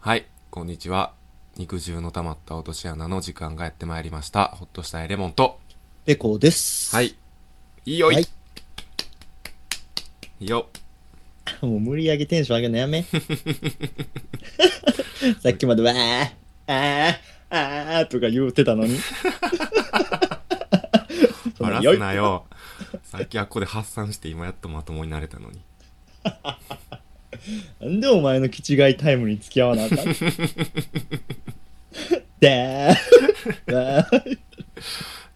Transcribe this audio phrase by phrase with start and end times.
[0.00, 1.12] はい、こんにちは。
[1.56, 4.46] 肉汁の溜まった落とし穴の時間がやってまいりました。
[4.46, 5.58] ほっとしたエレモンと。
[6.06, 6.94] ペコです。
[6.94, 7.16] はい。
[7.84, 8.14] いいよい。
[8.14, 8.28] はい
[10.40, 10.68] いいよ。
[11.62, 13.02] もう無理やりテンション上げるのやめ。
[15.42, 16.30] さっきまでわー、
[16.68, 17.18] あー、
[17.50, 18.96] あーとか言うてたのに。
[21.56, 22.46] そ バラすなよ。
[23.02, 25.60] さっきはここで発散して今やっとまともになれたのに。
[27.80, 29.98] なんでお前の気違いタイムに付き合わなあかん
[32.40, 34.38] でー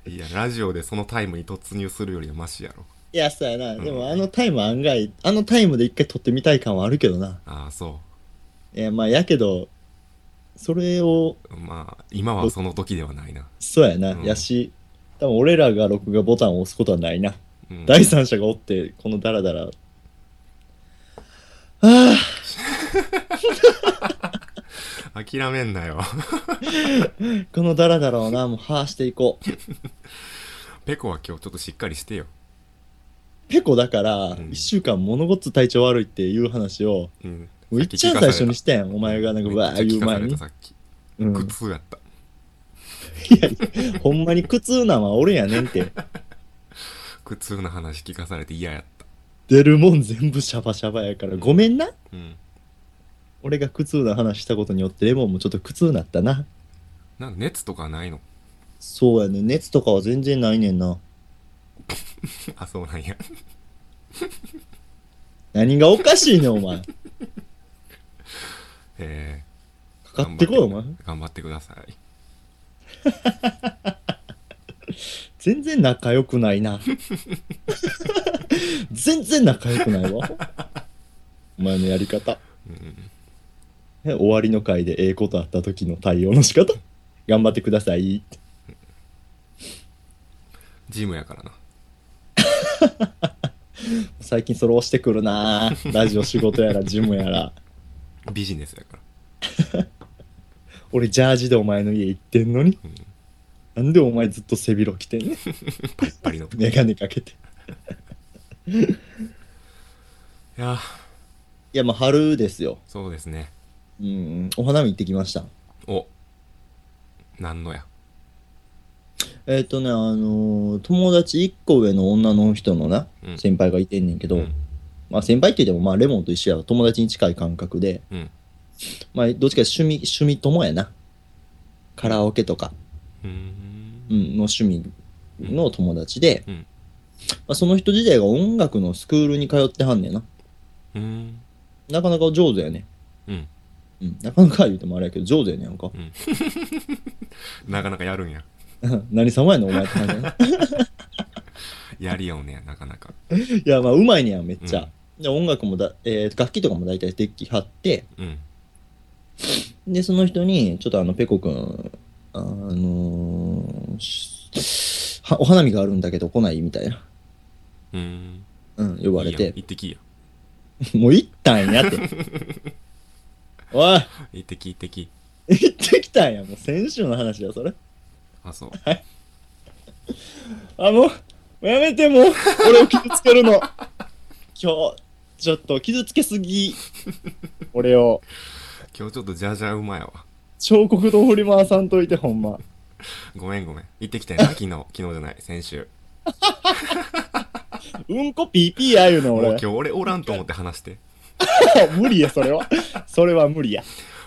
[0.07, 2.85] いや、ラジオでそのタイムに突入するよりはマシやろ。
[3.13, 3.77] いや、そうやな。
[3.77, 7.41] でもあのタイム案外、あのタイムで一回撮ってみたい感はあるけどな。
[7.47, 8.01] ああ、そ
[8.75, 9.69] いや、まあ、やけど、
[10.57, 11.57] それを、う。
[11.57, 13.47] まあ、今はその時ではないな。
[13.61, 14.13] そうやな。
[14.13, 14.73] うんやし、
[15.21, 17.35] 多分俺らが録画ボタンを押すことはないな。
[17.71, 19.69] うん、第三者がおって、このダラダラ。
[21.83, 22.17] あ
[25.15, 25.99] 諦めんなよ。
[26.01, 26.07] あ、
[27.53, 29.45] このダラダラをな、もう、はあしていこう。
[30.87, 32.27] ペコは今日ちょっとしっかりしてよ。
[33.49, 37.49] ペコだから、ん一週間物ごっつ体調悪いっていう話を、うん。
[37.71, 38.95] もういっちゃん最初にしてん。
[38.95, 40.39] お前がなんか、わあ言う前に。
[40.39, 40.75] さっき。
[41.19, 41.35] うん。
[41.35, 41.99] 苦痛やった。
[43.35, 45.93] いやいや、ほんまに苦痛なんは俺やねんって。
[47.25, 49.02] 苦痛な話聞かされて嫌やった。
[49.53, 51.91] 出るもん全部シャバシャバやから、ごめんな。
[52.11, 52.37] うん。
[53.43, 56.47] 俺が苦痛な話したことによってレモンもちょっと苦痛になったな。
[57.19, 58.19] なんか熱とかないの？
[58.81, 59.43] そうやね。
[59.43, 60.97] 熱とかは全然ないねんな。
[62.57, 63.15] あ、そうなんや。
[65.53, 66.81] 何がおかしいねん、お前。
[69.01, 69.43] え
[70.15, 70.83] かー、かってこい、お前。
[71.05, 71.93] 頑張ってください。
[75.39, 76.81] 全然仲良くないな。
[78.93, 80.31] 全然仲良くないわ。
[81.59, 82.39] お前のやり方。
[82.69, 83.11] うん。
[84.05, 86.75] え終わりの回でええことあった時の対応の仕方。
[87.27, 88.23] 頑張ってください。
[90.91, 91.53] ジムやからな。
[94.21, 97.53] 最近それ押してくるなラジオ仕事やらジムやら。
[98.33, 98.99] ビジネスやか
[99.79, 99.87] ら。
[100.93, 102.79] 俺ジャージでお前の家行ってんのに。
[102.85, 102.89] う
[103.81, 103.85] ん。
[103.85, 105.37] なんでお前ずっと背広着てんねん。
[105.97, 106.47] パリッパリの。
[106.47, 107.33] い メガネかけて。
[110.57, 110.79] やー、い
[111.79, 112.79] や、もう春ですよ。
[112.87, 113.51] そうですね。
[114.01, 114.11] うんう
[114.45, 114.51] ん。
[114.57, 115.45] お花見行ってきました。
[115.87, 116.07] お。
[117.39, 117.85] なんのや。
[119.47, 123.39] えっ、とね、あのー友達1個上の女の人のな、うん。
[123.39, 124.53] 先輩がいてんねんけど、うん。
[125.11, 128.31] まあ先輩って言っても、まあレモンと一緒やわ友達に近い感覚で、うん。
[129.15, 130.91] まあどっちか趣味、趣味友やな。
[131.97, 132.73] カラオケとか、
[133.25, 133.31] うー。
[133.31, 134.85] うんん、の趣味
[135.41, 136.67] の友達で、うん。
[137.47, 140.23] まあ、その人自体が音楽のスクールに通ってはんねんな。
[140.95, 141.39] うーん。
[141.91, 142.85] なかなか上手やね。
[143.29, 143.49] うん。
[144.01, 145.91] うん、なかなか言うてもあれやけど上手やねんやんか。
[147.69, 148.43] なかなかやるんや。
[149.13, 150.37] 何様やねんお前って話やな。
[152.01, 153.13] やりようね、なかなか。
[153.31, 154.89] いや、まあうまいねやん、めっちゃ。
[155.21, 158.39] で音楽もだ、えー楽器とかも大体デッキ張って、うん。
[159.87, 161.93] で、その人に、ちょっとあの、ペコくん、
[162.33, 164.33] あのー
[165.39, 166.61] お花見があるんだけど来ない？
[166.61, 167.01] みたいな。
[167.93, 168.45] うーん。
[168.77, 169.53] うん、呼ばれいいやんて。
[169.57, 169.99] 行ってきいや。
[170.95, 171.99] もう行ったんやって。
[173.73, 174.01] おい
[174.33, 175.09] 行ってき、行ってき。
[175.49, 176.45] 行ってきたんや。
[176.45, 177.73] もう先週の話や、それ。
[178.45, 178.71] あ、そう。
[180.77, 181.11] あ、もう、も
[181.63, 182.25] うやめて、もう。
[182.69, 183.53] 俺を傷つけるの。
[184.61, 184.97] 今日、
[185.39, 186.75] ちょっと傷つけすぎ。
[187.73, 188.21] 俺を。
[188.97, 190.25] 今日ちょっとじゃじゃ馬やわ。
[190.59, 192.59] 彫刻刀振り回さんといて、ほんま。
[193.37, 193.85] ごめんごめん。
[194.01, 194.71] 行ってきたよな、昨日。
[194.71, 195.89] 昨日じゃない、先週。
[198.09, 199.59] うんこピーピーや言うの、俺もう今。
[199.59, 200.99] 日俺おらんと思って話して。
[201.97, 202.69] 無理や、それは。
[203.07, 203.83] それは無理や。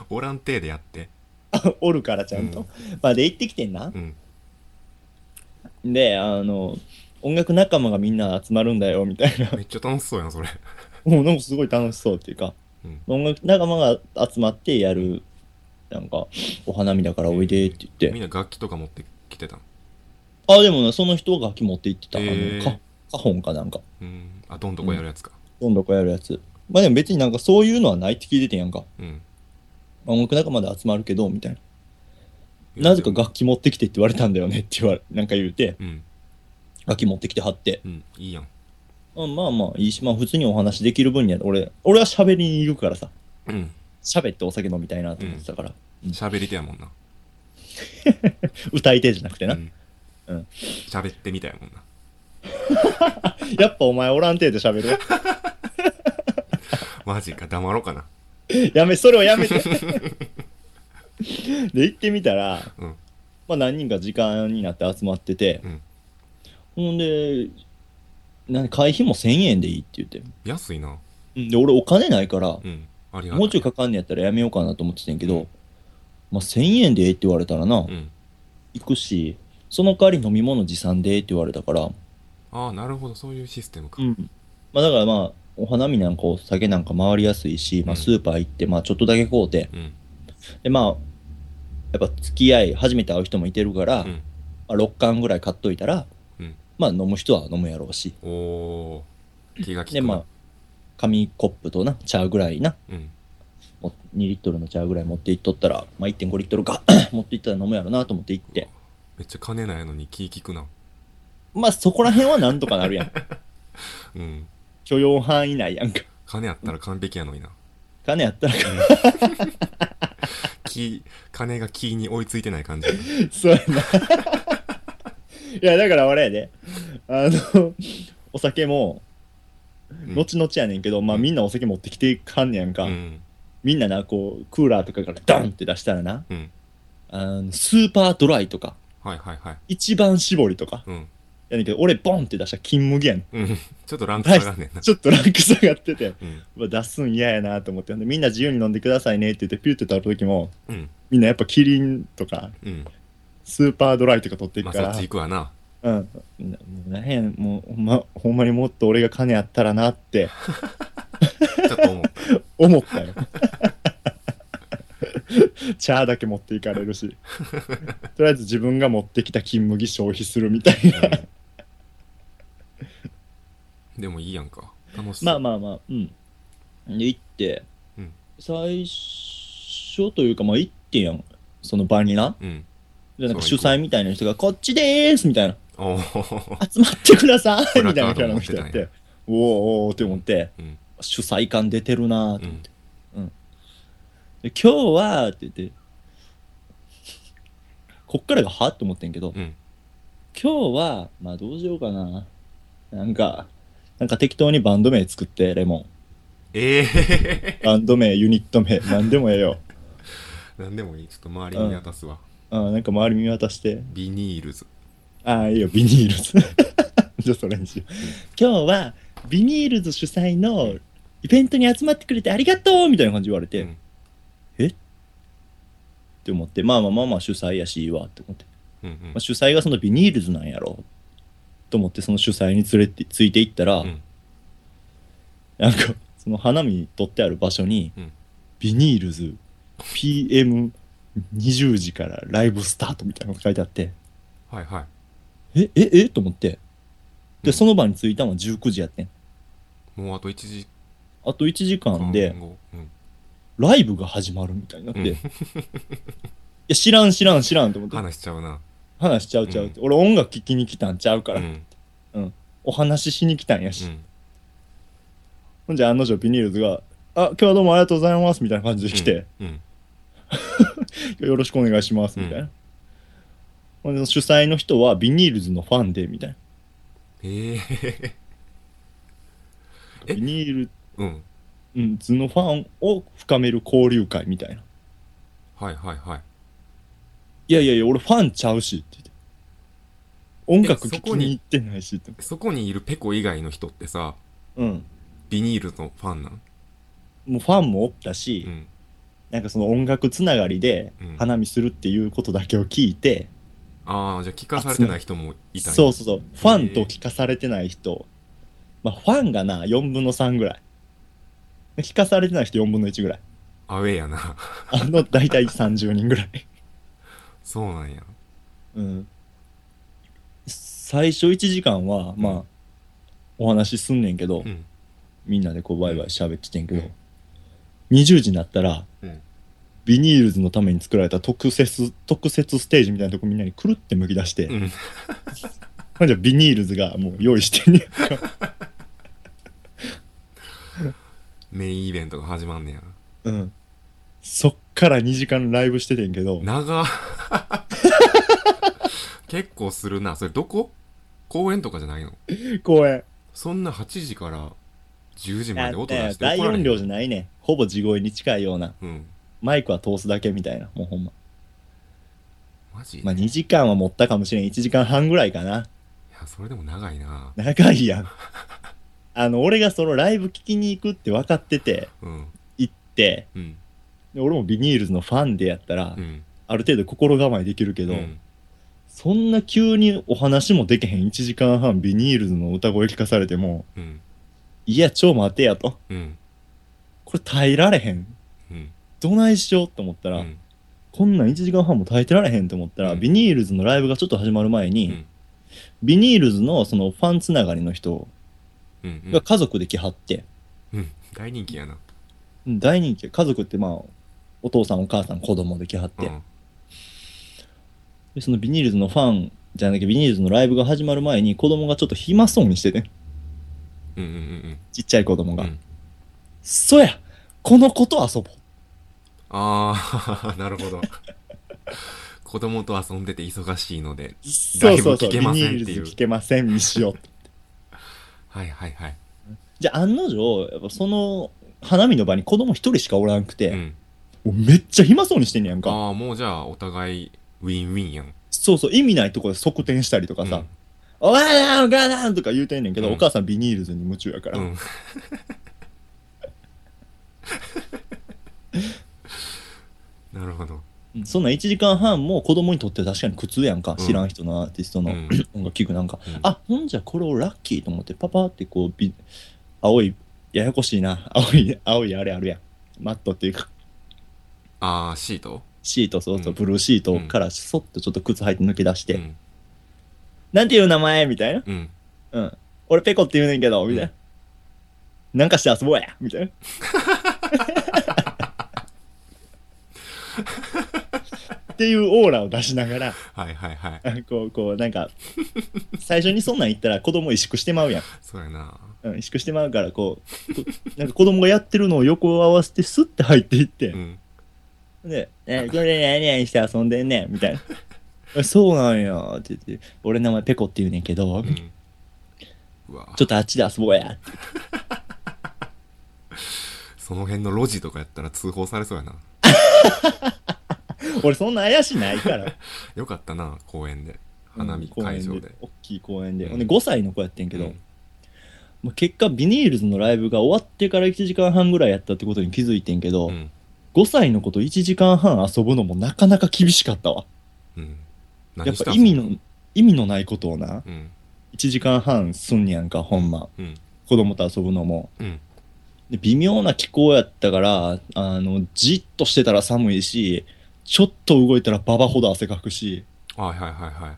[0.09, 1.09] おらんてでやって。
[1.81, 2.61] おるから、ちゃんと。
[2.61, 2.65] うん
[3.01, 3.85] まあ、で、行ってきてんな。
[3.85, 4.15] うん。
[5.93, 6.77] で、あの、
[7.21, 9.51] 音楽仲間がみんな集まるんだよ、みたいな。
[9.51, 10.49] めっちゃ楽しそうやん、それ。
[11.05, 13.01] もうなんかすごい楽しそうっていうか、うん。
[13.07, 13.99] 音楽仲間が
[14.29, 15.23] 集まってやる、
[15.89, 16.27] なんか、
[16.65, 18.11] お花見だからおいでって言って。
[18.11, 19.61] みんな楽器とか持ってきてたん
[20.47, 22.19] あ、でもな、その人が楽器持って行ってた。
[22.19, 22.79] あへー
[23.15, 23.79] カホンかなんか。
[24.01, 24.43] うん。
[24.49, 25.31] あ、どんどこやるやつか。
[25.61, 26.39] どんどこやるやつ。
[26.69, 28.83] まあでも別になんかそういうのはないって聞いててんやんか。
[28.99, 29.21] うん。
[30.05, 31.57] 音楽仲間で集まるけど、みたい
[32.75, 32.89] な。
[32.89, 36.03] なぜか楽器持ってきてって言われたんだよねって言われ、なんか言うて、うん。
[36.85, 37.81] 楽器持ってきてはって。
[37.85, 38.03] うん。
[38.17, 38.47] いいやん。
[39.17, 43.09] あまあまあいいし、まあ普通にお話できる分には、俺、俺は喋りに行くからさ、
[43.47, 43.71] うん。
[44.03, 45.71] 喋ってお酒飲みたいなと思ってたから、
[46.07, 46.89] 喋り手やもんな。
[48.73, 49.53] 歌い手じゃなくてな。
[49.53, 49.71] うん
[50.27, 50.47] うん。
[50.51, 51.81] 喋ってみたやもんな。
[53.59, 54.99] やっぱお前おらんてで喋る。
[57.05, 58.05] マジか、黙ろうかな。
[58.73, 59.59] やめ、それをやめて。
[61.73, 62.95] で、行ってみたら、うん
[63.47, 65.81] まあ何人か時間になって集まってて、うん
[66.75, 67.47] ほんで、
[68.49, 70.21] な会費も1000円でいいって言って。
[70.43, 70.97] 安いな
[71.35, 72.85] うんで、俺お金ないから、うん
[73.23, 75.47] いもうちょいかかんねやったらやめようかなと思ってたんやけど、
[76.31, 78.09] まあ1000円でええって言われたらな、うん
[78.73, 79.37] 行くし、
[79.69, 81.89] その代わり飲み物持参でええって言われたから、
[82.55, 84.01] ああなるほどそういうシステムか。
[84.01, 84.29] うん。
[84.71, 89.93] まあだからまあ、お花見なんかお酒なんか回りやすいし、まあうんスーパー行って、まあちょっとだけ買うて、うん。
[90.63, 90.93] でまあ、や
[91.97, 94.21] っぱ付き合い、初めて会う人もいてるから、うん。
[94.69, 96.05] まあ、6缶ぐらい買っといたら、
[96.39, 96.55] うん。
[96.77, 99.03] まあ飲む人は飲むやろうし、お
[99.61, 100.23] 気が利くでまあ、
[100.95, 103.09] 紙コップとな、茶ぐらいな、うん。
[103.81, 108.69] も2リットルの茶ぐらい持っていっとったら、まあ1.5リットルか 持っていったら飲むやろなと思って行って、
[109.17, 110.65] めっちゃ金ないのに気利くな
[111.55, 113.11] まあそこら辺はなんとかなるやん。
[114.15, 114.47] うん。
[114.83, 116.01] 許容範囲内やんか。
[116.25, 117.49] 金あったら完璧やのにな。
[118.05, 118.53] 金やったら
[120.65, 122.87] 気 金が気に追いついてない感じ。
[123.31, 123.81] そうやな。
[125.61, 126.49] いや、だから俺やで、
[127.07, 127.73] あの、
[128.33, 129.01] お酒も、
[129.89, 130.15] うん。
[130.15, 131.21] 後々やねんけど、まあうん。
[131.23, 132.83] みんなお酒持ってきてかんねやんか。
[132.83, 133.21] うん。
[133.63, 136.51] みんなな、こう、クーラーとかからダンって出したらな、うん。
[137.09, 139.57] あのスーパードライとか、はいはいはい。
[139.69, 141.07] 一番搾りとか、うん
[141.49, 143.37] やねんけど、俺ボンって出した金麦やねん。
[143.37, 143.47] うん。
[143.85, 144.81] ちょっとランク下がんねんな。
[144.81, 146.41] ちょっとランク下がってて、うん。
[146.57, 150.89] うわ出すん嫌やなと思って、ほんでみんな自由に飲んでくださいねって言って、ピュッて取る時も、うん。
[151.09, 152.85] みんなやっぱキリンとか、うん。
[153.43, 155.51] スーパードライとか取っていくから、まあそっち行くわな。
[155.83, 156.09] うん。
[156.39, 156.57] なも
[156.87, 160.29] うなんやもうほんま、ほんまにもっと俺が金あったらなって。
[161.67, 162.03] ちょっと思う
[162.57, 163.13] 思ったよ。
[165.77, 167.15] チャーだけ持っていかれるし。
[168.15, 171.19] とりあえず自分が持ってきた金麦消費するみたいな。
[173.97, 174.71] でもいいやんか。
[174.95, 175.25] 楽しそう。
[175.25, 176.07] まあまあまあ、うん。
[176.97, 177.63] で、行って、
[177.97, 178.11] うん。
[178.39, 181.23] 最初というか、まあ行ってんやん。
[181.61, 182.35] その場にな。
[182.39, 182.65] うん。
[183.17, 185.55] で、なんか主催みたいな人が、こっちでーすみたいな。
[185.77, 187.65] おお集まってください。
[187.83, 188.61] みたいなキャラの人や。
[188.61, 188.85] っ持って。
[188.85, 188.89] て。
[189.27, 189.35] おー
[189.87, 190.77] おーって思って、うん。
[191.01, 192.57] 主催感出てるなーと思っ
[193.15, 193.27] うん。
[193.27, 194.49] て。
[194.49, 195.71] で今日は、って言って、
[198.05, 199.55] こっからがはって思ってんけど、うん。
[200.41, 202.25] 今日は、まあどうしようかな。
[202.91, 203.47] なんか、
[203.99, 205.85] なんか適当にバンド名作って、レモ
[206.53, 207.65] ええン。
[207.65, 209.57] バンド名、ユニット名、 なんでもええよ。
[210.57, 211.07] なんでもいい。
[211.07, 212.17] ちょっと周り見渡すわ。
[212.51, 214.65] うん、なんか周り見渡して、ビニールズ。
[215.23, 216.33] ああ、いいよ、ビニールズ。
[217.19, 217.93] じゃあそれにしよう。
[218.39, 218.93] 今日は、
[219.29, 220.75] ビニールズ主催の
[221.23, 223.77] イベントに集まってくれてありがとうみたいな感じ言われて、うん。
[224.65, 228.45] って思って、まあまあまあまあ主催やしいいわって思って。
[228.83, 228.97] うんうん。
[229.07, 230.83] まあ、主催がそのビニールズなんやろ
[231.69, 234.01] と思ってその主催に連れてついて行ったら、うん。
[235.57, 238.11] なんかその花見取ってある場所に、うん。
[238.59, 239.35] ビニールズ
[239.79, 240.71] PM20
[241.77, 243.91] 時からライブスタートみたいなのが書いてあって
[244.49, 244.85] はいは
[245.55, 245.61] い。
[245.61, 246.09] えええ？
[246.09, 246.49] と思って。
[246.49, 246.57] うん。
[247.43, 249.09] でその場に着いたのは19時やってん。
[249.95, 250.67] もうあと1時
[251.25, 252.35] あと1時間で
[253.57, 255.07] ライブが始まるみたいになって、うん。
[255.07, 255.17] い
[256.69, 257.95] や知らん知らん知らんと思って。
[257.95, 258.59] 話しちゃうな
[258.99, 262.33] 話しちゃうちゃうって、俺音楽聴きに来たんちゃうから、うん。
[262.63, 264.05] お話ししに来たんやし、うん。
[265.67, 266.81] ほんじゃ案の定ビニールズが
[267.15, 269.25] 「あ今日はどうもありがとうございます」みたいな感じで来て。
[269.39, 269.59] うん
[271.19, 272.49] 「よろしくお願いします」みたいな、
[273.83, 276.35] ほんで主催の人はビニールズのファンでみたいな。
[277.23, 277.59] へえ
[280.07, 281.23] え ビニールうん。
[281.75, 284.63] うんズのファンを深める交流会みたいな
[285.57, 286.21] 「はいはいはい
[287.47, 289.11] いやいやいや俺ファンちゃうし」って言って。
[290.47, 291.25] 音楽聴きに？
[291.25, 292.11] に行ってないしって。
[292.21, 294.15] そこにいるペコ以外の人ってさ
[294.55, 294.85] うん。
[295.29, 296.41] ビニールのファンなん？
[297.25, 298.67] もうファンもおったし、うん。
[299.31, 301.17] なんかその音楽つながりでうん。
[301.17, 303.27] 花見するっていうことだけを聞いて、
[303.85, 305.75] ああじゃあ聞かされてない人もいたんや。
[305.75, 306.21] そうそうそう。
[306.33, 308.05] ファンと聞かされてない人。
[308.83, 310.61] まあファンがな4分の3ぐらい。
[311.77, 313.19] 聞かされてない人4分の1ぐらい。
[313.67, 314.35] アウェーやな。
[314.71, 316.47] あの大体30人ぐらい
[317.45, 318.03] そうなんや。
[318.75, 319.07] うん。
[320.45, 322.43] 最初1時間はまあ
[323.37, 324.65] お話しすんねんけど、うん。
[325.25, 326.83] みんなでこうワイワイ喋っててんけど、
[327.91, 329.21] 20時になったらうん。
[329.85, 334.71] ビニールズのために作られた特設特設ステージみたいなとこみんなにくるってむき出して、うん。
[336.07, 337.83] じゃビニールズがもう用意してんねん。
[341.51, 342.81] メインイベントが始まんねや。
[343.25, 343.53] うん。
[344.21, 346.85] そっから2時間ライブしててんけど、長っ
[349.35, 350.71] 結構するなそれどこ？
[351.27, 352.13] 公園とかじゃないの？
[352.63, 353.03] 公演。
[353.33, 354.53] そんな8時から
[355.17, 357.27] 10時まで音出して大音量じゃないね。
[357.41, 358.73] ほぼ地声に近いような。
[358.81, 359.05] うん。
[359.41, 360.69] マイクは通すだけみたいな。
[360.73, 361.11] もうほんま。
[362.73, 364.45] マジまあ2時間は持ったかもしれん。
[364.45, 365.59] 1時間半ぐらいかな。
[365.59, 365.63] い
[366.13, 367.33] や、それでも長いな。
[367.35, 368.07] 長いやん。
[369.15, 372.25] あの、俺がそのライブ聞きに行くって分かってて、うん。
[372.57, 373.57] 行って、うん。
[374.13, 376.23] で俺もビニールズのファンでやったら、うん。
[376.47, 378.19] ある程度心構えできるけど、うん
[378.95, 383.99] そんな急にお話もできへん1時間半ビニールズの歌声聞かされても、うん。
[384.65, 385.77] いや、ちょ待てやと。
[385.89, 386.17] うん。
[387.03, 388.07] これ耐えられへん。
[388.49, 388.69] うん。
[389.01, 390.37] どないしようと思ったら、うん。
[390.93, 395.05] こんなん1時間半も耐えてられへんと思ったら、うんビニールズのライブがちょっと始まる前に、うん
[395.83, 398.07] ビニールズのそのファンつながりの人
[398.81, 399.01] うん。
[399.07, 400.23] うんが家族で来はって、
[400.73, 400.89] うん。
[401.13, 401.77] 大人気やな。
[402.47, 403.09] うん大人気。
[403.09, 403.71] 家族ってまあ、
[404.41, 406.21] お父さんお母さん子供で来はって、うん。
[408.15, 412.89] でそのビニールズのファンじゃなきゃビニールズのライブが始まる前に子供がちょっと暇そうにしてて、
[413.97, 415.37] うんうんうんちっちゃい子供うん。
[415.37, 415.43] が。
[415.43, 415.59] うん。
[416.41, 416.99] そや
[417.41, 418.33] この子と遊ぼう。
[419.29, 420.81] ああ、 なるほど。
[422.23, 424.15] 子供と遊んでて忙しいので。
[424.21, 425.09] そうそうそう。
[425.09, 426.95] ビニールズ聞けませんにしよう。
[428.27, 428.95] はいはいはい。
[429.59, 431.31] じゃあ案の定、やっぱその
[431.61, 433.75] 花見の場に子供一人しかおらんくて、うん。
[434.45, 435.71] めっちゃ暇そうにしてんねやんか。
[435.71, 437.11] ああ、もうじゃあお互い
[437.45, 438.13] ウィンウィンやん。
[438.31, 440.43] そうそう、意味ないとこで側転したりとかさ、
[440.99, 442.93] お母さんお母さんとか言うてんねんけど、うん。
[442.95, 444.39] お母さんビニールズに夢中やから。
[444.39, 444.45] うん。
[444.45, 444.57] うん。
[450.19, 450.55] なるほど。
[450.55, 450.61] うん
[451.03, 453.85] そんな1時間半も子供にとって確かに苦痛やんか、うん。
[453.85, 455.09] 知らん人のアーティストの、うん。
[455.35, 456.19] 音楽聴くなんか、うん。
[456.23, 458.93] あほんじゃこれをラッキーと思ってパパってこうビ
[459.59, 459.93] 青い
[460.31, 461.09] ややこしいな。
[461.13, 462.39] 青い青いあれあるやん。
[462.79, 463.49] マットっていうか。
[464.61, 465.43] ああ、シート？
[465.65, 469.15] シートそうそう、うんブルーシートからそっとちょっと靴履いて抜け出して、うん。
[470.33, 471.43] なんていう名前みたいな？
[471.45, 471.69] うん。
[472.11, 473.91] うん俺ペコって言うねんけどみたいな、
[475.13, 476.27] なんかして遊ぼうやみたいな
[481.53, 483.81] っていうオーラを出しながらはいはいはい。
[483.83, 484.89] あこう、こう、なんか、
[485.79, 487.83] 最初にそんなん言ったら子供萎縮してまうやん。
[488.01, 488.57] そうやな。
[488.83, 490.43] うん、萎縮してまうから、こう、こ
[490.77, 493.99] なんか子供がやってるのを横を合わせてスッて入っていってう、ん。
[494.85, 497.41] で、ね、これ何々して遊んでんねん、みたいな。
[498.15, 501.25] えそうなんや、って言って、俺名前ペコって言うねんけど、うん。
[501.35, 503.97] ちょっとあっちで遊ぼうや。
[506.77, 508.95] その辺の路地とかやったら通報されそうやな。
[511.03, 512.33] 俺そんな怪しないから。
[512.75, 513.99] よかったな、公園で。
[514.29, 515.33] 花見会場で。
[515.41, 516.25] 大きい公園で。
[516.25, 517.59] うんほんで5歳の子やってんけど、うん
[518.65, 523.29] もう結果ビニールズのライブが終わってから1時間半ぐらいやったってことに気づいてんけど、うん。
[523.75, 527.05] 5歳の子と1時間半遊ぶのもなかなか厳しかったわ。
[527.57, 527.77] うん。
[528.37, 529.11] やっぱ意味の、
[529.53, 530.89] 意味のないことをな、うん。
[531.33, 533.27] 1時間半すんねやんか、ほんま。
[533.37, 533.53] うん。
[533.89, 534.89] 子供と遊ぶのも。
[534.99, 535.19] うん。
[535.89, 540.25] で微妙な気候やったから、あの、じっとしてたら寒いし、
[540.63, 542.85] ちょっと動いたらババほど汗かくし、
[543.17, 543.95] はいはいはいは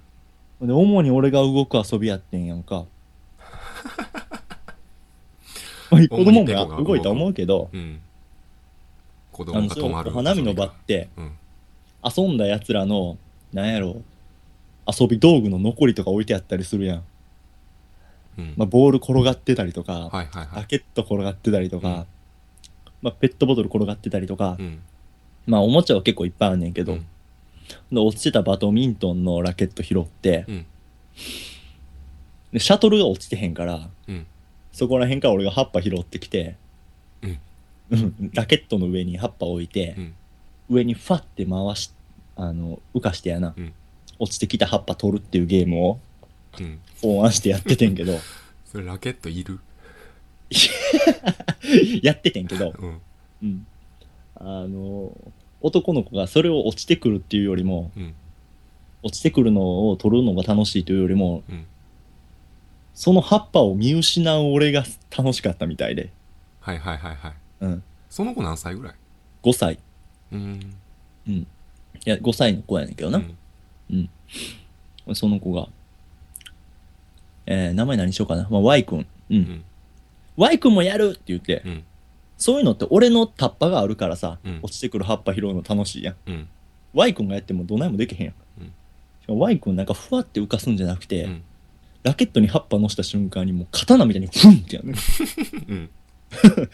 [0.63, 0.67] い。
[0.67, 2.85] で、主に俺が動く遊びやってんやんか。
[5.91, 8.01] まあ子供もや動いた思うけど、うん。
[9.37, 10.09] 子供が泊まる。
[10.09, 11.31] お花見の場って、うん。
[12.03, 13.17] 遊んだ奴らの、
[13.53, 14.01] なんやろ、
[14.87, 17.03] 遊び道具の残りとか置いてあったりするやん。
[18.39, 18.53] うん。
[18.57, 20.47] まあ、ボール転がってたりとか、はいはいはい。
[20.55, 22.05] ラケット転がってたりとか、うん
[23.03, 24.79] まあ、ペットボトル転がってたりとか、うん。
[25.45, 27.05] まあ、おもちゃは結構いっぱいあんねんけど、うん
[27.91, 30.65] で落ちてたバドミントンのラケット拾って、うん。
[32.53, 34.25] でシャトルが落ちてへんから、うん。
[34.71, 36.55] そこら辺から俺が葉っぱ拾ってきて、
[38.33, 40.13] ラケットの上に葉っぱ置いて、うん。
[40.69, 41.91] 上にファって回し、
[42.35, 43.73] あの、浮かしてやな、うん
[44.19, 45.99] 落ちてきた葉っぱ取るっていうゲームを
[46.59, 46.79] うん。
[47.01, 48.17] 考案してやっててんけど、
[48.65, 49.59] それラケットいる？
[52.01, 53.01] やっててんけど、うん。
[53.43, 53.67] うん。
[54.35, 55.11] あの、
[55.61, 58.13] 男の子がそれを落ちてくるっていうよりも、うん。
[59.03, 61.65] 落ちてくるのを取るのが楽しいというよりも、うん。
[62.95, 64.83] その葉っぱを見失う俺が
[65.15, 66.09] 楽しかったみたいで、
[66.59, 67.33] はいはいはいはい。
[67.61, 67.83] うん。
[68.09, 68.95] その子何歳ぐらい
[69.43, 69.79] ？5歳。
[70.31, 70.73] うん。
[71.27, 71.45] い
[72.05, 73.17] や、5歳の子やねんけどな。
[73.19, 74.09] うん
[75.15, 75.69] その子が、
[77.45, 78.45] えー、名前何しようかな。
[78.49, 78.99] まあ、Y 君。
[78.99, 79.05] う。
[79.35, 79.63] うんん。
[80.35, 81.83] Y 君もやるって言って、うん。
[82.37, 86.15] そういうのって俺のタッパがあるからさ、うん落ちてくる葉っぱ拾うの楽しいやん。
[86.27, 86.49] うん。
[86.93, 88.35] Y 君がやってもどないもできへんやん。
[88.61, 88.73] うん
[89.21, 91.43] しかも Y 君なんかふわって浮かすんじゃなくて、うん。
[92.03, 94.97] ララケットに葉っぱ乗せた瞬間にもう刀みたいにフンってやるね。
[95.67, 95.89] うん。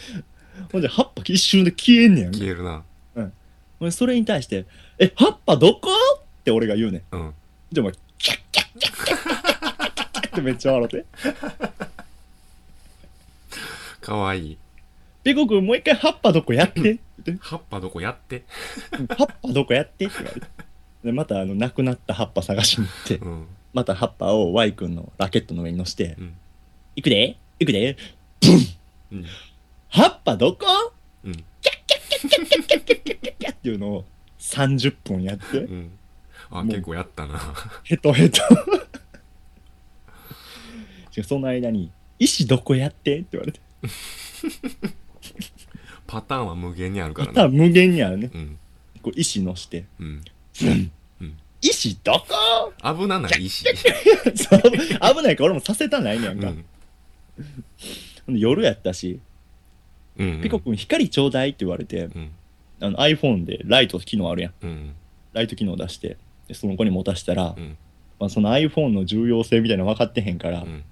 [0.71, 2.33] ほんで葉っぱ一瞬で消えんねやん。
[2.33, 2.83] 消えるな。
[3.15, 3.21] ほ
[3.85, 4.65] んでそれに対して、
[4.99, 5.89] え、葉っぱどこ？
[6.19, 7.15] って俺が言うねん。
[7.15, 7.33] うん。
[7.71, 11.05] じゃあもう、キャッキャッキャッキャッキャッキャッキャッキャッってめっちゃ笑って。
[14.01, 14.57] かわいい。
[15.23, 16.99] ペコくんもう一回葉っぱどこやって
[17.39, 18.43] 葉っぱどこやって。
[19.17, 20.47] 葉っぱどこやってって言われて。
[21.05, 23.47] で、またあの、なくなった葉っぱ探しに行って、うん。
[23.73, 26.35] また葉っぱを Y 君のラケットの上に乗せてう、ん。
[26.95, 27.97] 行くで行くで
[29.11, 29.25] うん。
[29.93, 30.65] 葉っぱどこ？
[31.23, 31.33] うん。
[31.33, 31.43] キャ
[33.49, 34.05] ッっていうのを
[34.39, 35.91] 30分やってう、ん。
[36.49, 37.39] あ、結構やったな。
[37.83, 38.41] ヘトヘト。
[41.23, 43.59] その間に、石どこやってって言われて。
[46.07, 47.33] パターンは無限にあるからな。
[47.33, 48.31] また無限にあるね。
[48.33, 48.57] うん。
[49.03, 50.23] こう石乗して、うん。
[51.61, 53.63] 石どこ危なない石。
[53.63, 53.75] 危
[55.21, 56.51] ないから俺もさせたないねやんか。
[58.27, 58.39] うん。
[58.39, 59.19] 夜やったし、
[60.17, 60.41] うん。
[60.41, 62.31] ピコ君光ちょうだいって言われて、うん。
[62.81, 64.53] あの iPhone でライト機能あるやん。
[64.61, 64.93] うん。
[65.33, 66.17] ライト機能出して、
[66.47, 67.77] でその子に持たしたら、うん。
[68.19, 70.83] まあ、その iPhone の重要性みたいなの分かってへんから、うん。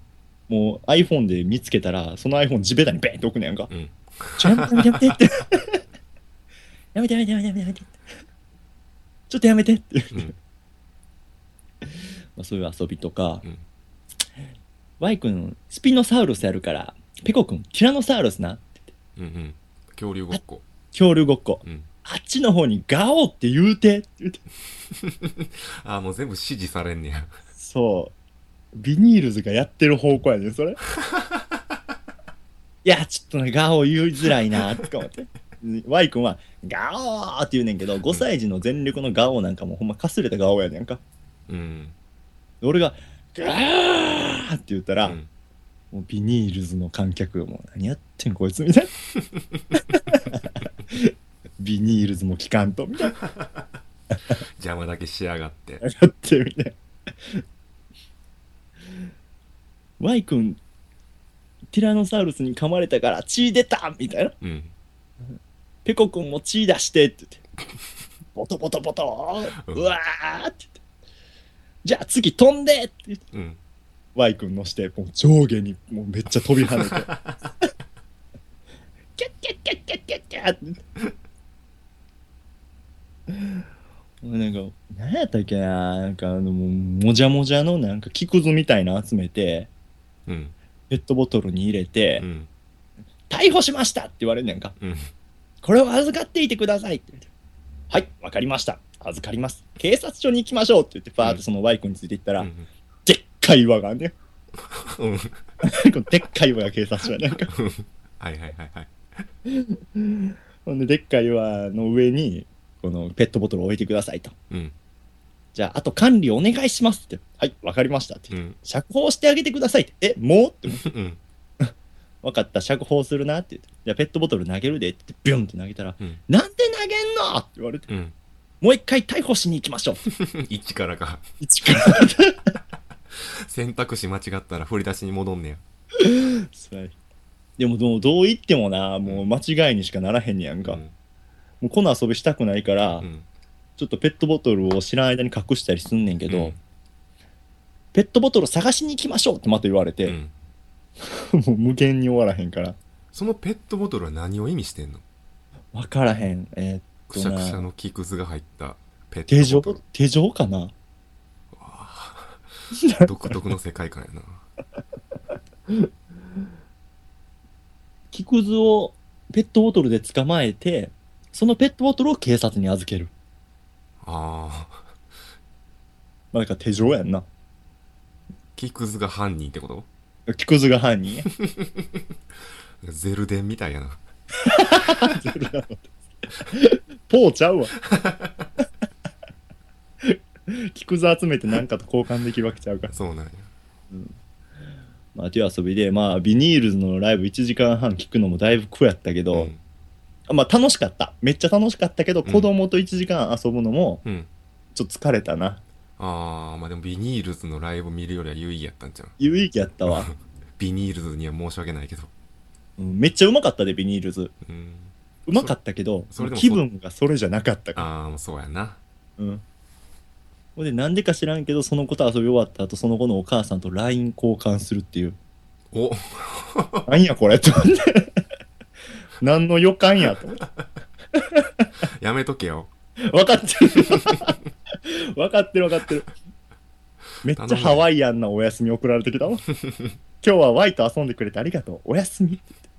[0.49, 3.67] もう iPhone で見つけたら、その iPhone 地べたにベンって置くねやんか。
[3.69, 3.89] うん。
[4.37, 5.25] ちょ、やめてやめてやめてって。
[6.93, 7.81] やめてやめてやめてやめてやめて。
[9.29, 10.05] ちょっとやめてって。
[10.13, 10.33] うん。
[12.35, 13.57] まあ、そういう遊びとか、うん
[15.01, 18.59] Y 君スピノサウルスやるから、ペコ君ティラノサウルスな。
[19.17, 19.23] うん。
[19.23, 19.53] うん。
[19.91, 20.61] 恐竜ごっこ。
[20.91, 21.61] 恐竜ごっこ。
[21.65, 21.83] うん。
[22.03, 24.39] あっちの方にガオって言うてって言うて。
[25.83, 27.25] あーもう全部指示されんねや。
[27.53, 28.21] そう。
[28.75, 30.75] ビニールズがやってる方向やねん、それ。
[32.83, 35.27] いや、ちょっとね、ガオ言いづらいな、とか思って。
[35.85, 40.99] Y 君は、ガオーって言うねんけど、5歳児の全力のガオなんかもうほんまかすれたガオやねんか。
[41.49, 41.89] うん。
[42.61, 42.95] 俺が、
[43.35, 45.27] ガーって言ったら、うん
[45.91, 48.89] もうビニールズの観客がもう何やってんこいつみたいな。
[51.59, 53.67] ビニールズも聞かんと、みたいな。
[54.55, 55.73] 邪魔だけしやがって。
[55.73, 57.43] やってみたいな。
[59.99, 60.57] Y 君、
[61.71, 64.31] ティラノサウルスに噛まれたから血出たみたいな。
[64.41, 64.63] うん。
[65.83, 67.25] ペコ君も血出してって
[67.57, 67.75] 言って。
[68.33, 70.81] ボトボトボトうわーって言って。
[71.83, 73.25] じゃあ次飛んでって言って。
[73.33, 73.57] うん。
[74.15, 76.89] Y 君乗して、もう上下にもうめっちゃ飛び跳ねて。
[79.15, 81.21] キャッキャッキャッキャッキャッキャッって。
[84.21, 84.59] もうなんか、
[84.97, 89.67] 何やったっけななんかあの、も、じゃもじゃのなんか木くずみたいな集めて、
[90.27, 90.51] うん。
[90.89, 92.47] ペットボトルに入れて、うん。
[93.29, 94.73] 逮捕しましたって言われんねんか。
[94.81, 94.95] うん。
[95.61, 97.29] これを預かっていてくださいって言って。
[97.89, 98.79] はい、わかりました。
[98.99, 99.65] 預かります。
[99.77, 102.55] 警察署に行きましょうって言って、パーってその Y 君についていったら、うん。
[102.55, 102.65] でっ
[103.41, 104.13] かい岩がねん。
[104.99, 105.17] うん。
[106.09, 107.31] でっかい岩が警察署やね。
[108.19, 108.87] はいはいはいはい。
[110.65, 112.45] ほんで、でっかい岩の上に、
[112.81, 114.31] このペットボトルを置いてくださいと。
[114.51, 114.71] うん。
[115.53, 117.19] じゃあ、あと管理お願いしますって。
[117.37, 118.35] はい、わかりましたって。
[118.35, 118.55] うん。
[118.63, 119.93] 釈放してあげてくださいって。
[120.01, 120.51] え、もう？
[120.51, 120.89] って思って。
[120.89, 121.17] うん。
[122.21, 123.67] わかった、釈放するなって言って。
[123.83, 126.17] じゃあ、ペットボトル投げるでって言って、ビュンって投げたら、うん。
[126.29, 128.13] なんで投げんのって言われて、うん。
[128.61, 129.95] もう一回逮捕しに行きましょう。
[130.47, 131.19] 一からか。
[131.39, 131.79] 一から。
[133.47, 135.55] 選択肢間違ったら振り出しに戻んねや。
[136.77, 136.91] はい
[137.57, 139.37] でもどう、どう言ってもな、もう間
[139.69, 140.73] 違いにしかならへんねやんか。
[140.73, 140.79] うん。
[140.79, 140.89] も
[141.63, 143.21] うこの遊びしたくないから、うん。
[143.77, 146.53] ちょっとペットボトルを知らん間に隠したりすんねんけど、うん
[147.93, 150.29] ペットボトル探しに行きましょうってまた言われて、うん。
[151.45, 152.73] もう無限に終わらへんから。
[153.11, 154.99] そのペットボトルは何を意味してんの？
[155.73, 156.47] わからへん。
[156.55, 158.77] えーっくしゃくしゃの木くずが入った
[159.09, 159.85] ペ手錠ットボトル。
[159.91, 160.69] 手錠かな？
[163.07, 164.21] 独特の世界観やな。
[168.11, 168.93] 木くずを
[169.33, 170.89] ペットボトルで捕まえて、
[171.31, 173.07] そのペットボトルを警察に預ける。
[174.05, 174.67] ああ。
[176.33, 177.23] まあ、だから手錠やんな。
[178.55, 179.67] 木くずが犯人ってこ
[180.27, 180.33] と？
[180.33, 181.23] 木くずが犯人や。
[182.83, 183.89] ゼルデンみたいやな。
[187.09, 187.65] ポーちゃうわ。
[190.73, 192.93] 木くず集めて何かと交換できるわけちゃうから。
[192.93, 193.31] そうなんや。
[195.15, 199.49] まあ、という遊びで、まあ、ビニールズのライブ1時間半聞くのもだいぶ苦やったけど、
[200.29, 200.35] うん。
[200.35, 201.13] まあ、楽しかった。
[201.21, 204.25] めっちゃ楽しかったけど、うん子供と1時間遊ぶのも、うん。
[204.73, 205.61] ちょっと疲れたな。
[205.99, 209.09] ああ、まあでもビニールズのライブ見るよりは有意義やったんじゃん。
[209.19, 210.05] 有意義やったわ。
[210.57, 212.03] ビニールズには申し訳ないけど。
[212.03, 212.05] う
[212.83, 214.31] んめっちゃうまかったで、ビニールズ。
[214.49, 214.73] うん。
[215.27, 218.61] うまかったけど、気分がそれじゃなかったかああ、そうやな。
[218.61, 218.77] ら。
[219.19, 219.41] うん。
[220.55, 225.13] ほんで、なんでか知らんけど、その子と遊び終わった後、その子のお母さんと LINE 交換するっていう。
[225.73, 225.91] お
[226.89, 228.13] なんやこれと思って。
[229.21, 230.45] 何の予感やと思って。
[232.01, 232.67] やめとけよ。
[232.95, 233.69] 分かってる。
[235.15, 236.03] 分かってる分かってる。
[237.23, 239.37] めっちゃハワイアンなお休み送られてきたわ。
[240.23, 241.81] 今日はワイと遊んでくれてありがとう。
[241.85, 242.71] おやすみって言って。